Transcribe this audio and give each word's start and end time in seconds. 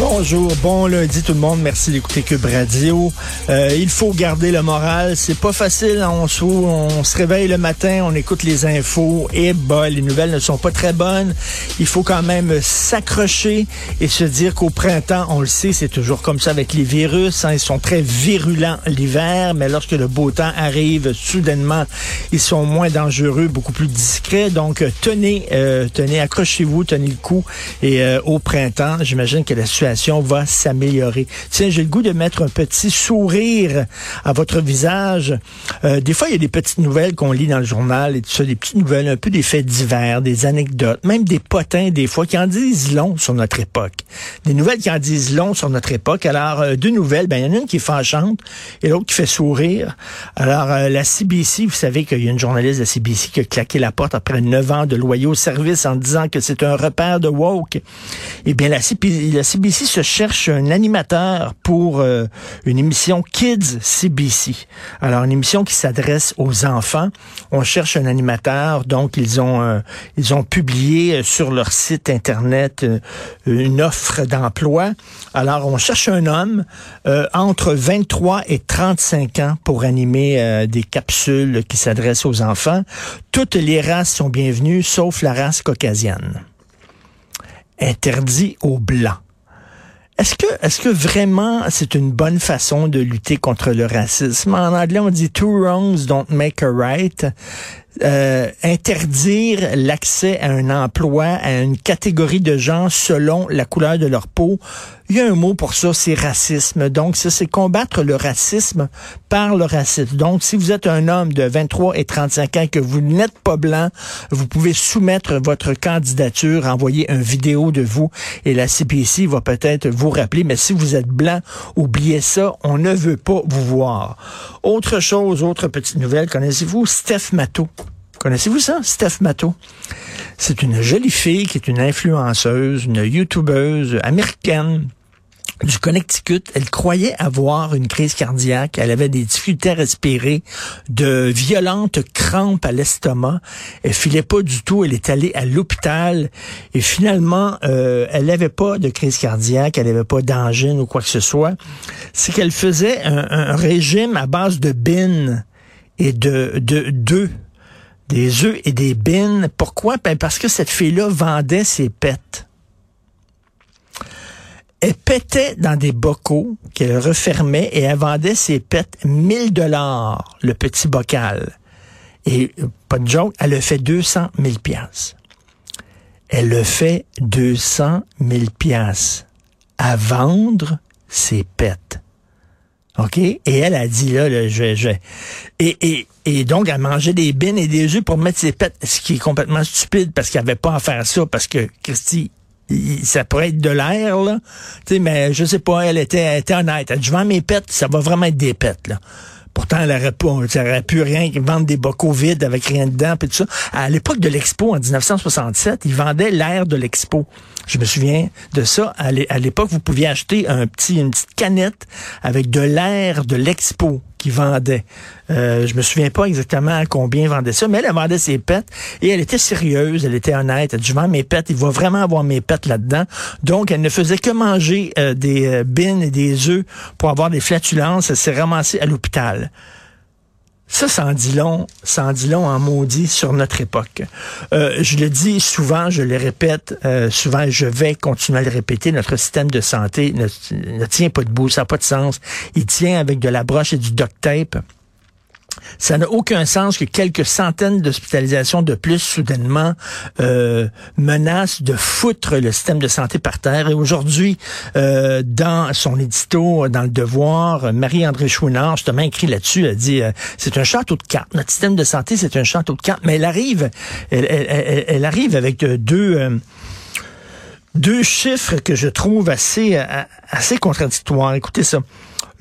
Bonjour, 0.00 0.50
bon 0.62 0.86
lundi 0.86 1.22
tout 1.22 1.34
le 1.34 1.40
monde. 1.40 1.60
Merci 1.60 1.90
d'écouter 1.90 2.22
Cube 2.22 2.46
Radio. 2.46 3.12
Euh, 3.50 3.68
il 3.76 3.90
faut 3.90 4.14
garder 4.14 4.50
le 4.50 4.62
moral. 4.62 5.14
C'est 5.14 5.36
pas 5.36 5.52
facile. 5.52 6.02
On 6.10 6.26
se, 6.26 6.42
on 6.42 7.04
se 7.04 7.18
réveille 7.18 7.48
le 7.48 7.58
matin, 7.58 8.00
on 8.04 8.14
écoute 8.14 8.42
les 8.42 8.64
infos 8.64 9.28
et 9.34 9.52
bah, 9.52 9.90
les 9.90 10.00
nouvelles 10.00 10.30
ne 10.30 10.38
sont 10.38 10.56
pas 10.56 10.70
très 10.70 10.94
bonnes. 10.94 11.34
Il 11.78 11.84
faut 11.84 12.02
quand 12.02 12.22
même 12.22 12.62
s'accrocher 12.62 13.66
et 14.00 14.08
se 14.08 14.24
dire 14.24 14.54
qu'au 14.54 14.70
printemps, 14.70 15.26
on 15.28 15.40
le 15.40 15.46
sait, 15.46 15.74
c'est 15.74 15.90
toujours 15.90 16.22
comme 16.22 16.40
ça 16.40 16.52
avec 16.52 16.72
les 16.72 16.82
virus. 16.82 17.44
Hein, 17.44 17.52
ils 17.52 17.60
sont 17.60 17.78
très 17.78 18.00
virulents 18.00 18.78
l'hiver, 18.86 19.52
mais 19.52 19.68
lorsque 19.68 19.92
le 19.92 20.08
beau 20.08 20.30
temps 20.30 20.52
arrive, 20.56 21.12
soudainement, 21.12 21.84
ils 22.32 22.40
sont 22.40 22.64
moins 22.64 22.88
dangereux, 22.88 23.48
beaucoup 23.48 23.72
plus 23.72 23.88
discrets. 23.88 24.48
Donc, 24.48 24.82
tenez, 25.02 25.46
euh, 25.52 25.88
tenez, 25.92 26.20
accrochez-vous, 26.20 26.84
tenez 26.84 27.08
le 27.08 27.16
coup. 27.16 27.44
Et 27.82 28.02
euh, 28.02 28.18
au 28.24 28.38
printemps, 28.38 28.96
j'imagine 29.02 29.44
que 29.44 29.52
la 29.52 29.66
situation 29.66 29.89
va 30.20 30.46
s'améliorer. 30.46 31.26
Tiens, 31.50 31.70
j'ai 31.70 31.82
le 31.82 31.88
goût 31.88 32.02
de 32.02 32.12
mettre 32.12 32.42
un 32.42 32.48
petit 32.48 32.90
sourire 32.90 33.86
à 34.24 34.32
votre 34.32 34.60
visage. 34.60 35.38
Euh, 35.84 36.00
des 36.00 36.12
fois, 36.12 36.28
il 36.28 36.32
y 36.32 36.34
a 36.34 36.38
des 36.38 36.48
petites 36.48 36.78
nouvelles 36.78 37.14
qu'on 37.14 37.32
lit 37.32 37.46
dans 37.46 37.58
le 37.58 37.64
journal 37.64 38.16
et 38.16 38.22
tout 38.22 38.30
ça, 38.30 38.44
des 38.44 38.56
petites 38.56 38.76
nouvelles, 38.76 39.08
un 39.08 39.16
peu 39.16 39.30
des 39.30 39.42
faits 39.42 39.64
divers, 39.64 40.22
des 40.22 40.46
anecdotes, 40.46 41.04
même 41.04 41.24
des 41.24 41.38
potins 41.38 41.90
des 41.90 42.06
fois 42.06 42.26
qui 42.26 42.36
en 42.38 42.46
disent 42.46 42.94
long 42.94 43.16
sur 43.16 43.34
notre 43.34 43.60
époque. 43.60 43.92
Des 44.44 44.54
nouvelles 44.54 44.78
qui 44.78 44.90
en 44.90 44.98
disent 44.98 45.34
long 45.34 45.54
sur 45.54 45.70
notre 45.70 45.92
époque. 45.92 46.26
Alors, 46.26 46.60
euh, 46.60 46.76
deux 46.76 46.90
nouvelles, 46.90 47.26
ben 47.26 47.36
il 47.38 47.46
y 47.46 47.48
en 47.48 47.54
a 47.54 47.60
une 47.60 47.66
qui 47.66 47.76
est 47.76 47.80
fâchante 47.80 48.40
et 48.82 48.88
l'autre 48.88 49.06
qui 49.06 49.14
fait 49.14 49.26
sourire. 49.26 49.96
Alors, 50.36 50.70
euh, 50.70 50.88
la 50.88 51.04
CBC, 51.04 51.66
vous 51.66 51.72
savez 51.72 52.04
qu'il 52.04 52.24
y 52.24 52.28
a 52.28 52.30
une 52.30 52.38
journaliste 52.38 52.78
de 52.78 52.82
la 52.82 52.86
CBC 52.86 53.28
qui 53.32 53.40
a 53.40 53.44
claqué 53.44 53.78
la 53.78 53.92
porte 53.92 54.14
après 54.14 54.40
neuf 54.40 54.70
ans 54.70 54.86
de 54.86 54.96
loyaux 54.96 55.34
services 55.34 55.86
en 55.86 55.96
disant 55.96 56.28
que 56.28 56.40
c'est 56.40 56.62
un 56.62 56.76
repère 56.76 57.20
de 57.20 57.28
woke. 57.28 57.80
Eh 58.46 58.54
bien, 58.54 58.68
la 58.68 58.80
CBC, 58.80 59.30
la 59.32 59.42
CBC 59.42 59.79
se 59.86 60.02
cherche 60.02 60.48
un 60.48 60.70
animateur 60.70 61.54
pour 61.62 62.00
euh, 62.00 62.26
une 62.64 62.78
émission 62.78 63.22
Kids 63.22 63.78
CBC. 63.80 64.54
Alors, 65.00 65.24
une 65.24 65.32
émission 65.32 65.64
qui 65.64 65.74
s'adresse 65.74 66.34
aux 66.38 66.64
enfants. 66.64 67.08
On 67.50 67.62
cherche 67.62 67.96
un 67.96 68.06
animateur, 68.06 68.84
donc 68.84 69.16
ils 69.16 69.40
ont 69.40 69.62
euh, 69.62 69.80
ils 70.16 70.34
ont 70.34 70.42
publié 70.42 71.16
euh, 71.16 71.22
sur 71.22 71.50
leur 71.50 71.72
site 71.72 72.10
internet 72.10 72.86
une 73.46 73.80
offre 73.80 74.24
d'emploi. 74.26 74.92
Alors, 75.34 75.66
on 75.66 75.78
cherche 75.78 76.08
un 76.08 76.26
homme 76.26 76.64
entre 77.32 77.72
23 77.74 78.42
et 78.46 78.58
35 78.58 79.38
ans 79.38 79.54
pour 79.64 79.84
animer 79.84 80.66
des 80.66 80.82
capsules 80.82 81.64
qui 81.68 81.76
s'adressent 81.76 82.26
aux 82.26 82.42
enfants. 82.42 82.82
Toutes 83.32 83.54
les 83.54 83.80
races 83.80 84.14
sont 84.14 84.28
bienvenues, 84.28 84.82
sauf 84.82 85.22
la 85.22 85.32
race 85.32 85.62
caucasienne. 85.62 86.42
Interdit 87.80 88.56
aux 88.62 88.78
blancs. 88.78 89.18
Est-ce 90.20 90.34
que, 90.34 90.46
est-ce 90.60 90.82
que 90.82 90.90
vraiment 90.90 91.62
c'est 91.70 91.94
une 91.94 92.10
bonne 92.12 92.40
façon 92.40 92.88
de 92.88 93.00
lutter 93.00 93.38
contre 93.38 93.70
le 93.70 93.86
racisme? 93.86 94.52
En 94.52 94.78
anglais, 94.78 94.98
on 94.98 95.08
dit 95.08 95.30
two 95.30 95.48
wrongs 95.48 96.04
don't 96.06 96.28
make 96.28 96.62
a 96.62 96.70
right. 96.70 97.24
Euh, 98.02 98.50
interdire 98.62 99.76
l'accès 99.76 100.40
à 100.40 100.50
un 100.50 100.70
emploi 100.70 101.24
à 101.24 101.60
une 101.60 101.76
catégorie 101.76 102.40
de 102.40 102.56
gens 102.56 102.88
selon 102.88 103.46
la 103.48 103.66
couleur 103.66 103.98
de 103.98 104.06
leur 104.06 104.26
peau. 104.26 104.58
Il 105.10 105.16
y 105.16 105.20
a 105.20 105.30
un 105.30 105.34
mot 105.34 105.52
pour 105.52 105.74
ça, 105.74 105.92
c'est 105.92 106.14
racisme. 106.14 106.88
Donc, 106.88 107.16
ça, 107.16 107.30
c'est 107.30 107.46
combattre 107.46 108.02
le 108.02 108.16
racisme 108.16 108.88
par 109.28 109.54
le 109.54 109.64
racisme. 109.64 110.16
Donc, 110.16 110.42
si 110.42 110.56
vous 110.56 110.72
êtes 110.72 110.86
un 110.86 111.08
homme 111.08 111.34
de 111.34 111.42
23 111.42 111.98
et 111.98 112.06
35 112.06 112.56
ans 112.56 112.66
que 112.68 112.78
vous 112.78 113.02
n'êtes 113.02 113.38
pas 113.40 113.58
blanc, 113.58 113.90
vous 114.30 114.46
pouvez 114.46 114.72
soumettre 114.72 115.34
votre 115.34 115.74
candidature, 115.74 116.66
envoyer 116.66 117.10
une 117.10 117.22
vidéo 117.22 117.70
de 117.70 117.82
vous 117.82 118.10
et 118.46 118.54
la 118.54 118.66
CPC 118.66 119.26
va 119.26 119.42
peut-être 119.42 119.88
vous 119.88 120.10
rappeler. 120.10 120.44
Mais 120.44 120.56
si 120.56 120.72
vous 120.72 120.96
êtes 120.96 121.08
blanc, 121.08 121.40
oubliez 121.76 122.22
ça, 122.22 122.54
on 122.64 122.78
ne 122.78 122.94
veut 122.94 123.18
pas 123.18 123.42
vous 123.44 123.64
voir. 123.64 124.16
Autre 124.62 125.00
chose, 125.00 125.42
autre 125.42 125.68
petite 125.68 125.96
nouvelle, 125.96 126.30
connaissez-vous 126.30 126.86
Steph 126.86 127.32
Matteau? 127.32 127.68
Connaissez-vous 128.20 128.58
ça, 128.58 128.80
Steph 128.82 129.22
Matto? 129.22 129.54
C'est 130.36 130.62
une 130.62 130.82
jolie 130.82 131.10
fille 131.10 131.46
qui 131.46 131.56
est 131.56 131.68
une 131.68 131.80
influenceuse, 131.80 132.84
une 132.84 133.02
youtubeuse 133.02 133.98
américaine 134.02 134.88
du 135.64 135.78
Connecticut. 135.78 136.42
Elle 136.52 136.68
croyait 136.68 137.14
avoir 137.18 137.74
une 137.74 137.88
crise 137.88 138.12
cardiaque. 138.12 138.76
Elle 138.76 138.90
avait 138.90 139.08
des 139.08 139.24
difficultés 139.24 139.70
à 139.70 139.74
respirer, 139.74 140.42
de 140.90 141.32
violentes 141.34 142.00
crampes 142.12 142.62
à 142.66 142.72
l'estomac. 142.72 143.40
Elle 143.84 143.94
filait 143.94 144.20
pas 144.20 144.42
du 144.42 144.62
tout. 144.64 144.84
Elle 144.84 144.92
est 144.92 145.08
allée 145.08 145.32
à 145.34 145.46
l'hôpital 145.46 146.28
et 146.74 146.82
finalement, 146.82 147.56
euh, 147.64 148.06
elle 148.10 148.26
n'avait 148.26 148.50
pas 148.50 148.76
de 148.76 148.90
crise 148.90 149.16
cardiaque. 149.16 149.78
Elle 149.78 149.86
n'avait 149.86 150.04
pas 150.04 150.20
d'angine 150.20 150.78
ou 150.78 150.84
quoi 150.84 151.00
que 151.00 151.08
ce 151.08 151.20
soit. 151.20 151.54
C'est 152.12 152.32
qu'elle 152.32 152.52
faisait 152.52 153.02
un, 153.02 153.56
régime 153.56 154.18
à 154.18 154.26
base 154.26 154.60
de 154.60 154.72
bin 154.72 155.42
et 155.98 156.12
de 156.12 156.58
d'œufs 156.58 157.30
des 158.10 158.44
œufs 158.44 158.60
et 158.64 158.72
des 158.72 158.94
bines. 158.94 159.48
Pourquoi? 159.56 159.96
Ben 160.02 160.18
parce 160.18 160.38
que 160.38 160.48
cette 160.48 160.68
fille-là 160.68 161.08
vendait 161.08 161.64
ses 161.64 161.88
pets. 161.88 162.46
Elle 164.80 164.94
pétait 164.94 165.56
dans 165.56 165.76
des 165.76 165.92
bocaux 165.92 166.56
qu'elle 166.74 166.98
refermait 166.98 167.68
et 167.72 167.82
elle 167.82 167.98
vendait 167.98 168.34
ses 168.34 168.60
pets 168.60 168.98
1000 169.04 169.52
dollars 169.52 170.36
le 170.42 170.54
petit 170.54 170.88
bocal. 170.88 171.56
Et 172.26 172.52
pas 172.88 172.98
de 172.98 173.08
joke, 173.08 173.34
elle 173.38 173.50
le 173.50 173.60
fait 173.60 173.78
200 173.78 174.28
000 174.42 174.58
pièces. 174.58 175.16
Elle 176.28 176.48
le 176.48 176.62
fait 176.62 177.04
200 177.20 178.02
000 178.20 178.44
pièces 178.58 179.26
à 179.78 179.96
vendre 179.96 180.78
ses 181.08 181.44
pets. 181.44 181.99
OK? 182.98 183.18
Et 183.18 183.40
elle 183.46 183.74
a 183.74 183.86
dit, 183.86 184.12
là, 184.12 184.48
je, 184.48 184.74
je... 184.74 184.90
Et, 185.58 185.76
et, 185.80 186.06
et 186.24 186.44
donc, 186.44 186.68
elle 186.68 186.80
mangeait 186.80 187.12
des 187.12 187.32
bines 187.32 187.58
et 187.58 187.68
des 187.68 187.96
œufs 187.96 188.02
pour 188.02 188.18
mettre 188.18 188.38
ses 188.38 188.52
pets, 188.52 188.74
ce 188.82 189.00
qui 189.00 189.14
est 189.14 189.18
complètement 189.18 189.64
stupide 189.64 190.12
parce 190.12 190.30
qu'elle 190.30 190.42
avait 190.42 190.56
pas 190.56 190.74
à 190.74 190.80
faire 190.80 191.06
ça, 191.06 191.24
parce 191.26 191.46
que, 191.46 191.68
Christy, 191.82 192.30
ça 193.02 193.24
pourrait 193.24 193.48
être 193.48 193.60
de 193.60 193.70
l'air, 193.70 194.18
là. 194.18 194.38
Tu 194.86 194.94
sais, 194.94 195.00
mais 195.00 195.32
je 195.32 195.44
sais 195.44 195.58
pas, 195.58 195.82
elle 195.82 195.98
était, 195.98 196.18
elle 196.18 196.40
était 196.40 196.54
honnête. 196.54 196.90
Elle 196.90 196.98
dit, 196.98 197.06
je 197.06 197.12
vends 197.12 197.24
mes 197.24 197.40
pets, 197.40 197.64
ça 197.68 197.88
va 197.88 198.00
vraiment 198.00 198.26
être 198.26 198.36
des 198.36 198.54
pets, 198.54 198.88
là. 198.88 198.98
Pourtant, 199.52 199.78
elle 199.80 199.90
aurait, 199.90 200.12
pas, 200.12 200.28
elle 200.54 200.68
aurait 200.68 200.82
pu 200.82 201.02
rien 201.02 201.28
vendre 201.36 201.66
des 201.66 201.76
bocaux 201.76 202.12
vides 202.12 202.44
avec 202.44 202.64
rien 202.66 202.86
dedans, 202.86 203.16
puis 203.18 203.28
tout 203.28 203.34
ça. 203.34 203.46
À 203.72 203.90
l'époque 203.90 204.20
de 204.20 204.28
l'Expo, 204.28 204.74
en 204.74 204.78
1967, 204.78 205.82
ils 205.86 205.94
vendaient 205.94 206.30
l'air 206.30 206.66
de 206.66 206.76
l'Expo. 206.76 207.26
Je 207.66 207.78
me 207.78 207.84
souviens 207.84 208.28
de 208.54 208.64
ça. 208.64 208.92
À 208.98 209.38
l'époque, 209.38 209.68
vous 209.70 209.80
pouviez 209.80 210.06
acheter 210.06 210.48
un 210.48 210.66
petit, 210.66 210.96
une 210.96 211.10
petite 211.10 211.34
canette 211.34 211.86
avec 212.22 212.50
de 212.50 212.60
l'air 212.60 213.24
de 213.24 213.36
l'expo 213.36 214.02
qui 214.18 214.30
vendait. 214.30 214.84
Euh, 215.30 215.66
je 215.66 215.74
me 215.74 215.82
souviens 215.82 216.10
pas 216.10 216.24
exactement 216.24 216.76
à 216.76 216.84
combien 216.84 217.28
vendait 217.28 217.52
ça, 217.52 217.68
mais 217.68 217.82
elle, 217.84 217.92
vendait 217.92 218.18
ses 218.18 218.38
pets 218.38 218.66
et 219.00 219.08
elle 219.08 219.20
était 219.20 219.38
sérieuse, 219.38 220.04
elle 220.04 220.14
était 220.14 220.34
honnête. 220.34 220.74
Elle 220.74 220.80
dit, 220.80 220.88
je 220.88 220.94
vends 220.94 221.08
mes 221.08 221.22
pets, 221.22 221.46
il 221.48 221.56
va 221.56 221.70
vraiment 221.70 222.02
avoir 222.02 222.22
mes 222.22 222.40
pets 222.40 222.66
là-dedans. 222.66 223.04
Donc, 223.42 223.70
elle 223.70 223.80
ne 223.80 223.88
faisait 223.88 224.18
que 224.18 224.30
manger 224.30 224.92
euh, 224.98 225.14
des 225.14 225.46
euh, 225.46 225.64
bines 225.64 226.02
et 226.02 226.10
des 226.10 226.50
œufs 226.50 226.64
pour 226.98 227.08
avoir 227.08 227.30
des 227.30 227.40
flatulences. 227.40 228.10
Elle 228.10 228.16
s'est 228.16 228.38
ramassée 228.38 228.78
à 228.80 228.86
l'hôpital. 228.86 229.50
Ça, 230.72 230.86
ça 230.86 231.04
en 231.04 231.12
dit 231.12 231.32
long, 231.32 231.66
ça 231.82 232.04
en 232.06 232.12
dit 232.12 232.28
long 232.28 232.46
en 232.46 232.60
maudit 232.60 233.08
sur 233.08 233.32
notre 233.32 233.60
époque. 233.60 234.02
Euh, 234.54 234.76
je 234.80 234.98
le 234.98 235.10
dis 235.10 235.40
souvent, 235.40 235.90
je 235.90 236.02
le 236.02 236.16
répète 236.16 236.78
euh, 236.84 237.10
souvent, 237.10 237.44
je 237.48 237.66
vais 237.66 237.96
continuer 237.96 238.38
à 238.38 238.42
le 238.42 238.50
répéter, 238.50 238.92
notre 238.92 239.16
système 239.16 239.50
de 239.50 239.60
santé 239.60 240.14
ne, 240.14 240.86
tient 240.86 241.10
pas 241.10 241.24
debout, 241.24 241.48
ça 241.48 241.62
n'a 241.62 241.64
pas 241.64 241.76
de 241.76 241.82
sens. 241.82 242.20
Il 242.54 242.66
tient 242.66 243.00
avec 243.00 243.18
de 243.18 243.28
la 243.28 243.42
broche 243.42 243.72
et 243.72 243.78
du 243.78 243.90
duct 243.90 244.12
tape. 244.20 244.58
Ça 245.78 245.98
n'a 245.98 246.08
aucun 246.08 246.44
sens 246.44 246.78
que 246.78 246.84
quelques 246.84 247.24
centaines 247.24 247.80
d'hospitalisations 247.80 248.62
de 248.62 248.74
plus 248.74 248.98
soudainement 248.98 249.74
euh, 250.20 250.68
menacent 250.96 251.62
de 251.62 251.74
foutre 251.74 252.36
le 252.36 252.52
système 252.52 252.78
de 252.78 252.88
santé 252.88 253.18
par 253.18 253.38
terre. 253.38 253.68
Et 253.68 253.74
aujourd'hui, 253.74 254.38
euh, 254.76 255.22
dans 255.24 255.72
son 255.72 255.98
édito, 255.98 256.68
dans 256.68 256.82
le 256.82 256.88
Devoir, 256.88 257.72
Marie-André 257.72 258.28
Chouinard, 258.28 258.76
justement, 258.76 259.02
écrit 259.02 259.26
là-dessus, 259.26 259.66
elle 259.66 259.76
dit, 259.76 260.02
euh, 260.02 260.12
c'est 260.36 260.58
un 260.58 260.64
château 260.64 260.96
de 260.96 261.02
cartes. 261.02 261.34
Notre 261.34 261.50
système 261.50 261.76
de 261.76 261.84
santé, 261.84 262.16
c'est 262.16 262.36
un 262.36 262.44
château 262.44 262.74
de 262.74 262.82
cartes. 262.82 263.02
Mais 263.04 263.16
elle 263.16 263.24
arrive, 263.24 263.70
elle, 264.10 264.26
elle, 264.28 264.84
elle 264.88 265.04
arrive 265.04 265.36
avec 265.36 265.64
deux... 265.64 266.16
Euh, 266.16 266.38
deux 267.76 268.02
chiffres 268.02 268.56
que 268.56 268.74
je 268.74 268.88
trouve 268.88 269.30
assez, 269.30 269.80
assez 270.28 270.58
contradictoires. 270.58 271.34
Écoutez 271.34 271.62
ça. 271.62 271.78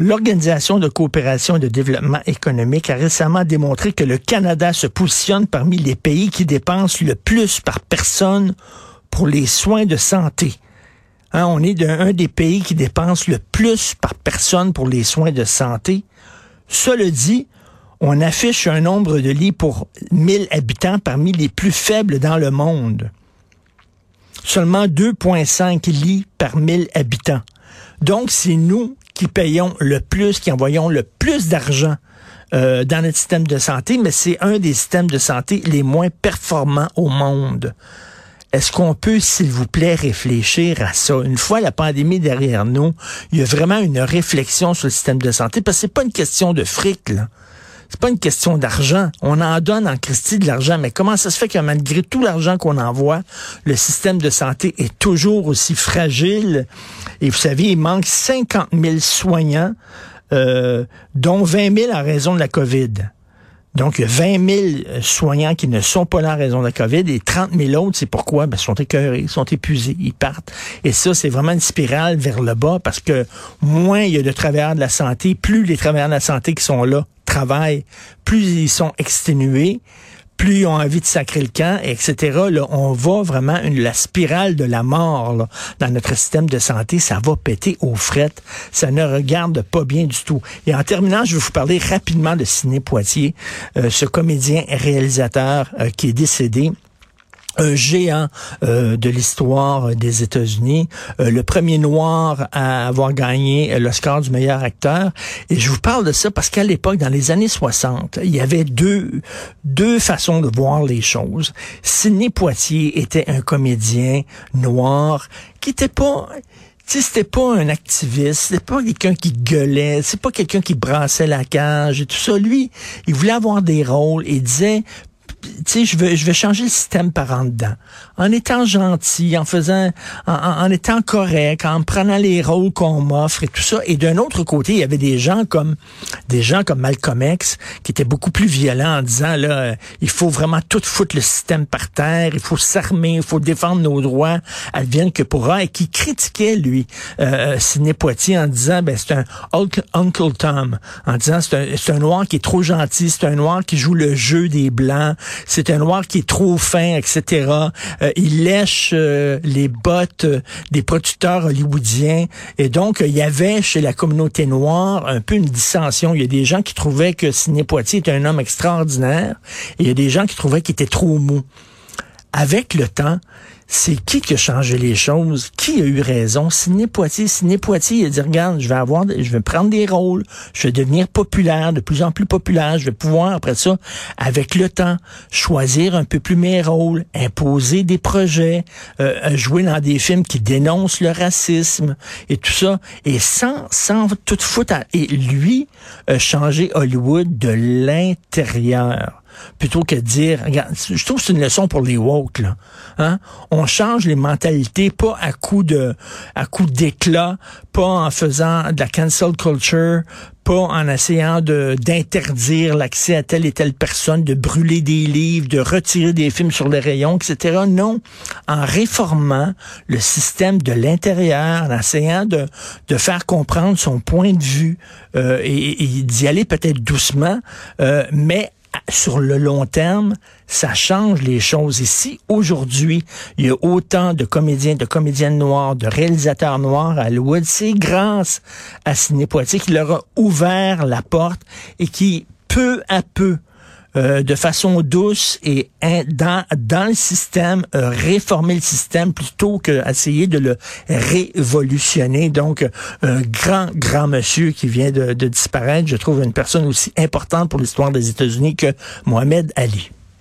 L'Organisation 0.01 0.79
de 0.79 0.87
coopération 0.87 1.57
et 1.57 1.59
de 1.59 1.67
développement 1.67 2.21
économique 2.25 2.89
a 2.89 2.95
récemment 2.95 3.43
démontré 3.43 3.91
que 3.91 4.05
le 4.05 4.17
Canada 4.17 4.71
se 4.71 4.87
positionne 4.87 5.45
parmi 5.45 5.77
les 5.77 5.95
pays 5.95 6.29
qui 6.29 6.45
dépensent 6.45 7.03
le 7.03 7.15
plus 7.15 7.59
par 7.59 7.81
personne 7.81 8.55
pour 9.11 9.27
les 9.27 9.45
soins 9.45 9.85
de 9.85 9.97
santé. 9.97 10.53
Hein, 11.33 11.45
on 11.47 11.61
est 11.61 11.83
un, 11.83 12.13
des 12.13 12.29
pays 12.29 12.61
qui 12.61 12.75
dépense 12.75 13.27
le 13.27 13.39
plus 13.51 13.93
par 13.93 14.15
personne 14.15 14.71
pour 14.71 14.87
les 14.87 15.03
soins 15.03 15.33
de 15.33 15.43
santé. 15.43 16.05
Cela 16.69 17.09
dit, 17.09 17.47
on 17.99 18.21
affiche 18.21 18.67
un 18.67 18.79
nombre 18.79 19.19
de 19.19 19.31
lits 19.31 19.51
pour 19.51 19.87
1000 20.11 20.47
habitants 20.51 20.99
parmi 20.99 21.33
les 21.33 21.49
plus 21.49 21.73
faibles 21.73 22.19
dans 22.19 22.37
le 22.37 22.51
monde. 22.51 23.11
Seulement 24.45 24.87
2,5 24.87 25.91
lits 25.91 26.25
par 26.37 26.55
1000 26.55 26.87
habitants. 26.95 27.41
Donc, 28.01 28.31
c'est 28.31 28.55
nous 28.55 28.95
qui 29.19 29.27
payons 29.27 29.75
le 29.81 29.99
plus, 29.99 30.39
qui 30.39 30.49
envoyons 30.49 30.87
le 30.87 31.03
plus 31.03 31.49
d'argent 31.49 31.97
euh, 32.53 32.85
dans 32.85 33.03
notre 33.03 33.17
système 33.17 33.45
de 33.45 33.57
santé, 33.57 33.97
mais 33.97 34.11
c'est 34.11 34.37
un 34.39 34.59
des 34.59 34.73
systèmes 34.73 35.09
de 35.09 35.17
santé 35.17 35.61
les 35.65 35.83
moins 35.83 36.07
performants 36.09 36.87
au 36.95 37.09
monde. 37.09 37.75
Est-ce 38.53 38.71
qu'on 38.71 38.93
peut, 38.93 39.19
s'il 39.19 39.49
vous 39.51 39.67
plaît, 39.67 39.95
réfléchir 39.95 40.81
à 40.81 40.93
ça? 40.93 41.15
Une 41.15 41.37
fois 41.37 41.59
la 41.59 41.73
pandémie 41.73 42.21
derrière 42.21 42.63
nous, 42.63 42.93
il 43.33 43.39
y 43.39 43.41
a 43.41 43.45
vraiment 43.45 43.79
une 43.79 43.99
réflexion 43.99 44.73
sur 44.73 44.87
le 44.87 44.91
système 44.91 45.21
de 45.21 45.33
santé, 45.33 45.59
parce 45.59 45.75
que 45.75 45.81
c'est 45.81 45.93
pas 45.93 46.03
une 46.03 46.13
question 46.13 46.53
de 46.53 46.63
fric, 46.63 47.09
là. 47.09 47.27
C'est 47.89 47.99
pas 47.99 48.09
une 48.09 48.19
question 48.19 48.57
d'argent. 48.57 49.09
On 49.21 49.41
en 49.41 49.59
donne 49.61 49.87
en 49.87 49.97
Christie 49.97 50.37
de 50.37 50.45
l'argent, 50.45 50.77
mais 50.77 50.91
comment 50.91 51.17
ça 51.17 51.31
se 51.31 51.37
fait 51.39 51.47
que 51.47 51.57
malgré 51.57 52.03
tout 52.03 52.21
l'argent 52.21 52.57
qu'on 52.57 52.77
envoie, 52.77 53.21
le 53.65 53.75
système 53.75 54.19
de 54.19 54.29
santé 54.29 54.75
est 54.77 54.97
toujours 54.99 55.47
aussi 55.47 55.73
fragile? 55.73 56.67
Et 57.19 57.29
vous 57.29 57.37
savez, 57.37 57.63
il 57.63 57.77
manque 57.77 58.05
50 58.05 58.67
000 58.71 58.99
soignants, 58.99 59.73
euh, 60.33 60.85
dont 61.15 61.43
20 61.43 61.75
000 61.75 61.91
en 61.91 62.03
raison 62.03 62.35
de 62.35 62.39
la 62.39 62.47
COVID. 62.47 62.91
Donc, 63.75 63.97
il 63.97 64.01
y 64.01 64.05
a 64.05 64.07
20 64.07 64.49
000 64.49 65.01
soignants 65.01 65.55
qui 65.55 65.67
ne 65.67 65.79
sont 65.81 66.05
pas 66.05 66.21
là 66.21 66.33
en 66.33 66.37
raison 66.37 66.59
de 66.59 66.65
la 66.65 66.71
COVID 66.71 67.03
et 67.07 67.19
30 67.19 67.51
000 67.55 67.83
autres, 67.83 67.97
c'est 67.97 68.07
pourquoi? 68.07 68.45
Ben, 68.45 68.57
sont 68.57 68.73
écœurés, 68.73 69.25
sont 69.27 69.45
épuisés, 69.45 69.95
ils 69.99 70.13
partent. 70.13 70.51
Et 70.83 70.91
ça, 70.91 71.13
c'est 71.13 71.29
vraiment 71.29 71.51
une 71.51 71.59
spirale 71.59 72.17
vers 72.17 72.41
le 72.41 72.55
bas 72.55 72.79
parce 72.83 72.99
que 72.99 73.25
moins 73.61 74.01
il 74.01 74.13
y 74.13 74.17
a 74.17 74.23
de 74.23 74.31
travailleurs 74.31 74.75
de 74.75 74.79
la 74.79 74.89
santé, 74.89 75.35
plus 75.35 75.65
les 75.65 75.77
travailleurs 75.77 76.07
de 76.07 76.13
la 76.13 76.19
santé 76.19 76.53
qui 76.53 76.63
sont 76.63 76.83
là 76.83 77.05
plus 78.25 78.41
ils 78.41 78.69
sont 78.69 78.91
exténués, 78.97 79.79
plus 80.37 80.59
ils 80.59 80.65
ont 80.67 80.75
envie 80.75 81.01
de 81.01 81.05
sacrer 81.05 81.41
le 81.41 81.49
camp, 81.49 81.79
etc. 81.83 82.47
Là, 82.49 82.65
on 82.69 82.93
va 82.93 83.21
vraiment 83.23 83.61
une, 83.61 83.79
la 83.81 83.93
spirale 83.93 84.55
de 84.55 84.63
la 84.63 84.83
mort 84.83 85.47
dans 85.79 85.93
notre 85.93 86.15
système 86.15 86.49
de 86.49 86.59
santé, 86.59 86.99
ça 86.99 87.19
va 87.23 87.35
péter 87.35 87.77
aux 87.81 87.95
frettes. 87.95 88.41
Ça 88.71 88.89
ne 88.89 89.03
regarde 89.03 89.61
pas 89.61 89.83
bien 89.83 90.05
du 90.05 90.17
tout. 90.23 90.41
Et 90.65 90.73
en 90.73 90.83
terminant, 90.83 91.25
je 91.25 91.35
vais 91.35 91.41
vous 91.41 91.51
parler 91.51 91.77
rapidement 91.77 92.35
de 92.35 92.45
Ciné 92.45 92.79
Poitier, 92.79 93.35
euh, 93.77 93.89
ce 93.89 94.05
comédien 94.05 94.63
réalisateur 94.69 95.69
euh, 95.79 95.89
qui 95.89 96.09
est 96.09 96.13
décédé 96.13 96.71
un 97.57 97.75
géant 97.75 98.27
euh, 98.63 98.97
de 98.97 99.09
l'histoire 99.09 99.95
des 99.95 100.23
États-Unis, 100.23 100.87
euh, 101.19 101.29
le 101.31 101.43
premier 101.43 101.77
noir 101.77 102.47
à 102.51 102.87
avoir 102.87 103.13
gagné 103.13 103.77
l'Oscar 103.79 104.21
du 104.21 104.29
meilleur 104.29 104.63
acteur. 104.63 105.11
Et 105.49 105.59
je 105.59 105.69
vous 105.69 105.79
parle 105.79 106.05
de 106.05 106.11
ça 106.11 106.31
parce 106.31 106.49
qu'à 106.49 106.63
l'époque, 106.63 106.97
dans 106.97 107.09
les 107.09 107.31
années 107.31 107.47
60, 107.47 108.19
il 108.23 108.35
y 108.35 108.39
avait 108.39 108.63
deux, 108.63 109.21
deux 109.63 109.99
façons 109.99 110.41
de 110.41 110.49
voir 110.55 110.83
les 110.83 111.01
choses. 111.01 111.53
Sidney 111.81 112.29
Poitier 112.29 112.99
était 112.99 113.25
un 113.27 113.41
comédien 113.41 114.21
noir 114.53 115.27
qui 115.59 115.71
était 115.71 115.87
pas 115.87 116.29
c'était 116.97 117.23
pas 117.23 117.55
un 117.55 117.69
activiste, 117.69 118.41
c'était 118.47 118.63
pas 118.63 118.81
quelqu'un 118.81 119.13
qui 119.13 119.31
gueulait, 119.31 120.01
c'est 120.01 120.19
pas 120.19 120.31
quelqu'un 120.31 120.61
qui 120.61 120.73
brassait 120.73 121.27
la 121.27 121.45
cage 121.45 122.01
et 122.01 122.07
tout 122.07 122.17
ça. 122.17 122.37
Lui, 122.37 122.71
il 123.05 123.13
voulait 123.13 123.31
avoir 123.31 123.61
des 123.61 123.83
rôles 123.83 124.23
et 124.25 124.39
disait 124.39 124.83
tu 125.41 125.49
sais, 125.65 125.85
je 125.85 125.97
veux, 125.97 126.15
je 126.15 126.25
veux 126.25 126.33
changer 126.33 126.63
le 126.63 126.69
système 126.69 127.11
par 127.11 127.31
en 127.31 127.45
dedans. 127.45 127.73
En 128.17 128.31
étant 128.31 128.65
gentil, 128.65 129.37
en 129.37 129.45
faisant, 129.45 129.91
en, 130.27 130.71
étant 130.71 131.01
correct, 131.01 131.65
en 131.65 131.81
prenant 131.83 132.17
les 132.17 132.41
rôles 132.41 132.71
qu'on 132.71 133.01
m'offre 133.01 133.43
et 133.43 133.47
tout 133.47 133.61
ça. 133.61 133.79
Et 133.85 133.97
d'un 133.97 134.17
autre 134.17 134.43
côté, 134.43 134.73
il 134.73 134.79
y 134.79 134.83
avait 134.83 134.97
des 134.97 135.17
gens 135.17 135.45
comme, 135.45 135.75
des 136.27 136.41
gens 136.41 136.63
comme 136.63 136.79
Malcolm 136.79 137.21
X 137.21 137.57
qui 137.83 137.91
étaient 137.91 138.03
beaucoup 138.03 138.31
plus 138.31 138.47
violents 138.47 138.99
en 138.99 139.01
disant, 139.01 139.35
là, 139.35 139.49
euh, 139.49 139.75
il 140.01 140.09
faut 140.09 140.29
vraiment 140.29 140.59
tout 140.67 140.81
foutre 140.83 141.15
le 141.15 141.21
système 141.21 141.65
par 141.65 141.89
terre, 141.89 142.31
il 142.33 142.39
faut 142.39 142.57
s'armer, 142.57 143.15
il 143.15 143.23
faut 143.23 143.39
défendre 143.39 143.81
nos 143.81 144.01
droits, 144.01 144.39
advienne 144.73 145.11
que 145.11 145.23
pourra, 145.23 145.63
et 145.63 145.67
qui 145.67 145.89
critiquait, 145.89 146.55
lui, 146.55 146.87
euh, 147.19 147.57
Sidney 147.59 147.93
Poitier 147.93 148.37
en 148.37 148.47
disant, 148.47 148.81
ben, 148.81 148.97
c'est 148.97 149.13
un 149.13 149.23
Uncle 149.93 150.33
Tom, 150.37 150.79
en 151.05 151.17
disant, 151.17 151.39
c'est 151.41 151.89
un, 151.89 151.95
un 151.95 151.99
noir 151.99 152.27
qui 152.27 152.35
est 152.35 152.43
trop 152.43 152.61
gentil, 152.61 153.09
c'est 153.09 153.25
un 153.25 153.35
noir 153.35 153.63
qui 153.65 153.77
joue 153.77 153.93
le 153.93 154.15
jeu 154.15 154.49
des 154.49 154.69
blancs, 154.69 155.15
c'est 155.45 155.69
un 155.69 155.77
noir 155.77 156.07
qui 156.07 156.19
est 156.19 156.27
trop 156.27 156.57
fin, 156.57 156.95
etc. 156.95 157.51
Euh, 158.01 158.11
il 158.15 158.43
lèche 158.43 158.91
euh, 158.93 159.39
les 159.43 159.67
bottes 159.67 160.25
euh, 160.25 160.41
des 160.71 160.83
producteurs 160.83 161.45
hollywoodiens. 161.45 162.25
Et 162.57 162.69
donc, 162.69 163.01
il 163.05 163.11
y 163.11 163.21
avait 163.21 163.61
chez 163.61 163.81
la 163.81 163.93
communauté 163.93 164.45
noire 164.45 165.07
un 165.07 165.21
peu 165.21 165.35
une 165.35 165.45
dissension. 165.45 166.13
Il 166.13 166.21
y 166.21 166.23
a 166.23 166.27
des 166.27 166.45
gens 166.45 166.61
qui 166.61 166.73
trouvaient 166.73 167.13
que 167.13 167.31
Sidney 167.31 167.63
Poitier 167.63 167.99
était 167.99 168.11
un 168.11 168.25
homme 168.25 168.39
extraordinaire. 168.39 169.35
Et 169.79 169.83
il 169.83 169.87
y 169.87 169.91
a 169.91 169.95
des 169.95 170.09
gens 170.09 170.25
qui 170.25 170.35
trouvaient 170.35 170.61
qu'il 170.61 170.73
était 170.73 170.85
trop 170.85 171.17
mou. 171.19 171.43
Avec 172.31 172.73
le 172.75 172.87
temps, 172.87 173.19
c'est 173.71 174.03
qui 174.03 174.19
qui 174.19 174.33
a 174.33 174.37
changé 174.37 174.79
les 174.79 174.95
choses? 174.95 175.51
Qui 175.55 175.81
a 175.81 175.85
eu 175.85 176.01
raison? 176.01 176.49
Sidney 176.49 176.87
Poitier. 176.87 177.27
Sidney 177.27 177.59
Poitier, 177.59 177.99
il 177.99 178.05
a 178.07 178.09
dit, 178.09 178.21
regarde, 178.21 178.59
je 178.59 178.67
vais 178.67 178.75
avoir, 178.75 179.05
je 179.07 179.31
vais 179.31 179.41
prendre 179.41 179.69
des 179.69 179.85
rôles, 179.85 180.23
je 180.53 180.67
vais 180.67 180.71
devenir 180.71 181.07
populaire, 181.07 181.71
de 181.71 181.79
plus 181.79 182.01
en 182.01 182.11
plus 182.11 182.25
populaire, 182.25 182.79
je 182.79 182.85
vais 182.85 182.91
pouvoir, 182.91 183.33
après 183.33 183.53
ça, 183.53 183.77
avec 184.17 184.55
le 184.55 184.69
temps, 184.69 184.97
choisir 185.31 185.95
un 185.95 186.03
peu 186.03 186.19
plus 186.19 186.35
mes 186.35 186.63
rôles, 186.63 187.05
imposer 187.13 187.83
des 187.83 187.99
projets, 187.99 188.65
euh, 188.99 189.37
jouer 189.37 189.61
dans 189.61 189.79
des 189.79 189.99
films 189.99 190.23
qui 190.23 190.39
dénoncent 190.39 190.99
le 190.99 191.11
racisme 191.11 191.95
et 192.27 192.37
tout 192.37 192.51
ça, 192.51 192.79
et 193.05 193.19
sans, 193.19 193.67
sans 193.69 194.07
tout 194.25 194.37
foutre. 194.39 194.83
Et 194.93 195.05
lui, 195.05 195.67
a 196.07 196.17
changé 196.17 196.71
Hollywood 196.73 197.37
de 197.37 197.49
l'intérieur 197.49 199.18
plutôt 199.57 199.81
que 199.81 199.95
de 199.95 200.01
dire, 200.01 200.41
regarde, 200.45 200.73
je 200.75 201.03
trouve 201.05 201.17
que 201.17 201.23
c'est 201.23 201.33
une 201.33 201.41
leçon 201.41 201.67
pour 201.67 201.81
les 201.81 201.97
woke, 201.97 202.39
là. 202.39 202.55
Hein? 202.97 203.19
On 203.51 203.65
change 203.65 204.05
les 204.05 204.15
mentalités, 204.15 204.89
pas 204.89 205.17
à 205.21 205.31
coup 205.33 205.63
de, 205.63 205.95
à 206.35 206.45
coup 206.45 206.65
d'éclat, 206.65 207.37
pas 207.71 207.85
en 207.85 208.11
faisant 208.11 208.71
de 208.71 208.79
la 208.79 208.87
cancel 208.87 209.35
culture, 209.37 210.01
pas 210.49 210.61
en 210.61 210.87
essayant 210.87 211.41
de, 211.41 211.75
d'interdire 211.79 212.75
l'accès 212.75 213.15
à 213.15 213.21
telle 213.21 213.45
et 213.45 213.51
telle 213.51 213.73
personne, 213.73 214.23
de 214.23 214.33
brûler 214.33 214.81
des 214.81 215.05
livres, 215.05 215.47
de 215.47 215.59
retirer 215.59 216.11
des 216.11 216.31
films 216.31 216.51
sur 216.51 216.67
les 216.69 216.79
rayons, 216.79 217.17
etc. 217.17 217.65
Non, 217.67 218.01
en 218.47 218.65
réformant 218.65 219.53
le 219.85 219.99
système 219.99 220.59
de 220.59 220.73
l'intérieur, 220.73 221.63
en 221.69 221.79
essayant 221.79 222.25
de, 222.25 222.47
de 222.87 222.97
faire 222.97 223.27
comprendre 223.27 223.77
son 223.77 223.99
point 223.99 224.33
de 224.33 224.43
vue 224.43 224.79
euh, 225.15 225.39
et, 225.43 225.83
et 225.83 226.01
d'y 226.01 226.27
aller 226.27 226.45
peut-être 226.45 226.79
doucement, 226.79 227.39
euh, 227.79 228.05
mais 228.11 228.51
sur 228.89 229.19
le 229.19 229.37
long 229.37 229.65
terme, 229.65 230.15
ça 230.47 230.73
change 230.73 231.21
les 231.21 231.39
choses. 231.39 231.81
Et 231.81 231.85
si 231.85 232.19
aujourd'hui, 232.27 233.03
il 233.37 233.45
y 233.45 233.49
a 233.49 233.55
autant 233.61 234.13
de 234.13 234.25
comédiens, 234.25 234.75
de 234.75 234.85
comédiennes 234.85 235.37
noires, 235.37 235.75
de 235.75 235.87
réalisateurs 235.87 236.59
noirs 236.59 236.97
à 236.99 237.07
Hollywood, 237.07 237.43
c'est 237.45 237.73
grâce 237.73 238.41
à 238.85 238.93
Poitier 239.27 239.59
qui 239.59 239.71
leur 239.71 239.91
a 239.91 240.01
ouvert 240.15 240.85
la 240.85 241.01
porte 241.01 241.41
et 241.77 241.87
qui, 241.87 242.25
peu 242.47 242.81
à 242.87 243.01
peu, 243.01 243.37
euh, 243.95 244.23
de 244.23 244.35
façon 244.35 244.81
douce 244.81 245.39
et 245.43 245.69
dans, 246.07 246.43
dans 246.55 246.87
le 246.87 246.93
système, 246.93 247.65
euh, 247.75 247.89
réformer 247.89 248.55
le 248.55 248.61
système 248.61 249.13
plutôt 249.13 249.59
qu'essayer 249.59 250.27
de 250.27 250.37
le 250.37 250.57
révolutionner. 250.87 252.29
Donc, 252.29 252.67
un 253.01 253.21
grand, 253.21 253.67
grand 253.73 254.07
monsieur 254.07 254.51
qui 254.51 254.67
vient 254.67 254.91
de, 254.91 255.13
de 255.13 255.27
disparaître, 255.27 255.87
je 255.87 255.97
trouve 255.97 256.23
une 256.23 256.33
personne 256.33 256.65
aussi 256.65 256.93
importante 256.97 257.49
pour 257.49 257.59
l'histoire 257.59 257.91
des 257.91 258.09
États-Unis 258.09 258.55
que 258.55 258.73
Mohamed 259.05 259.51
Ali. 259.55 259.91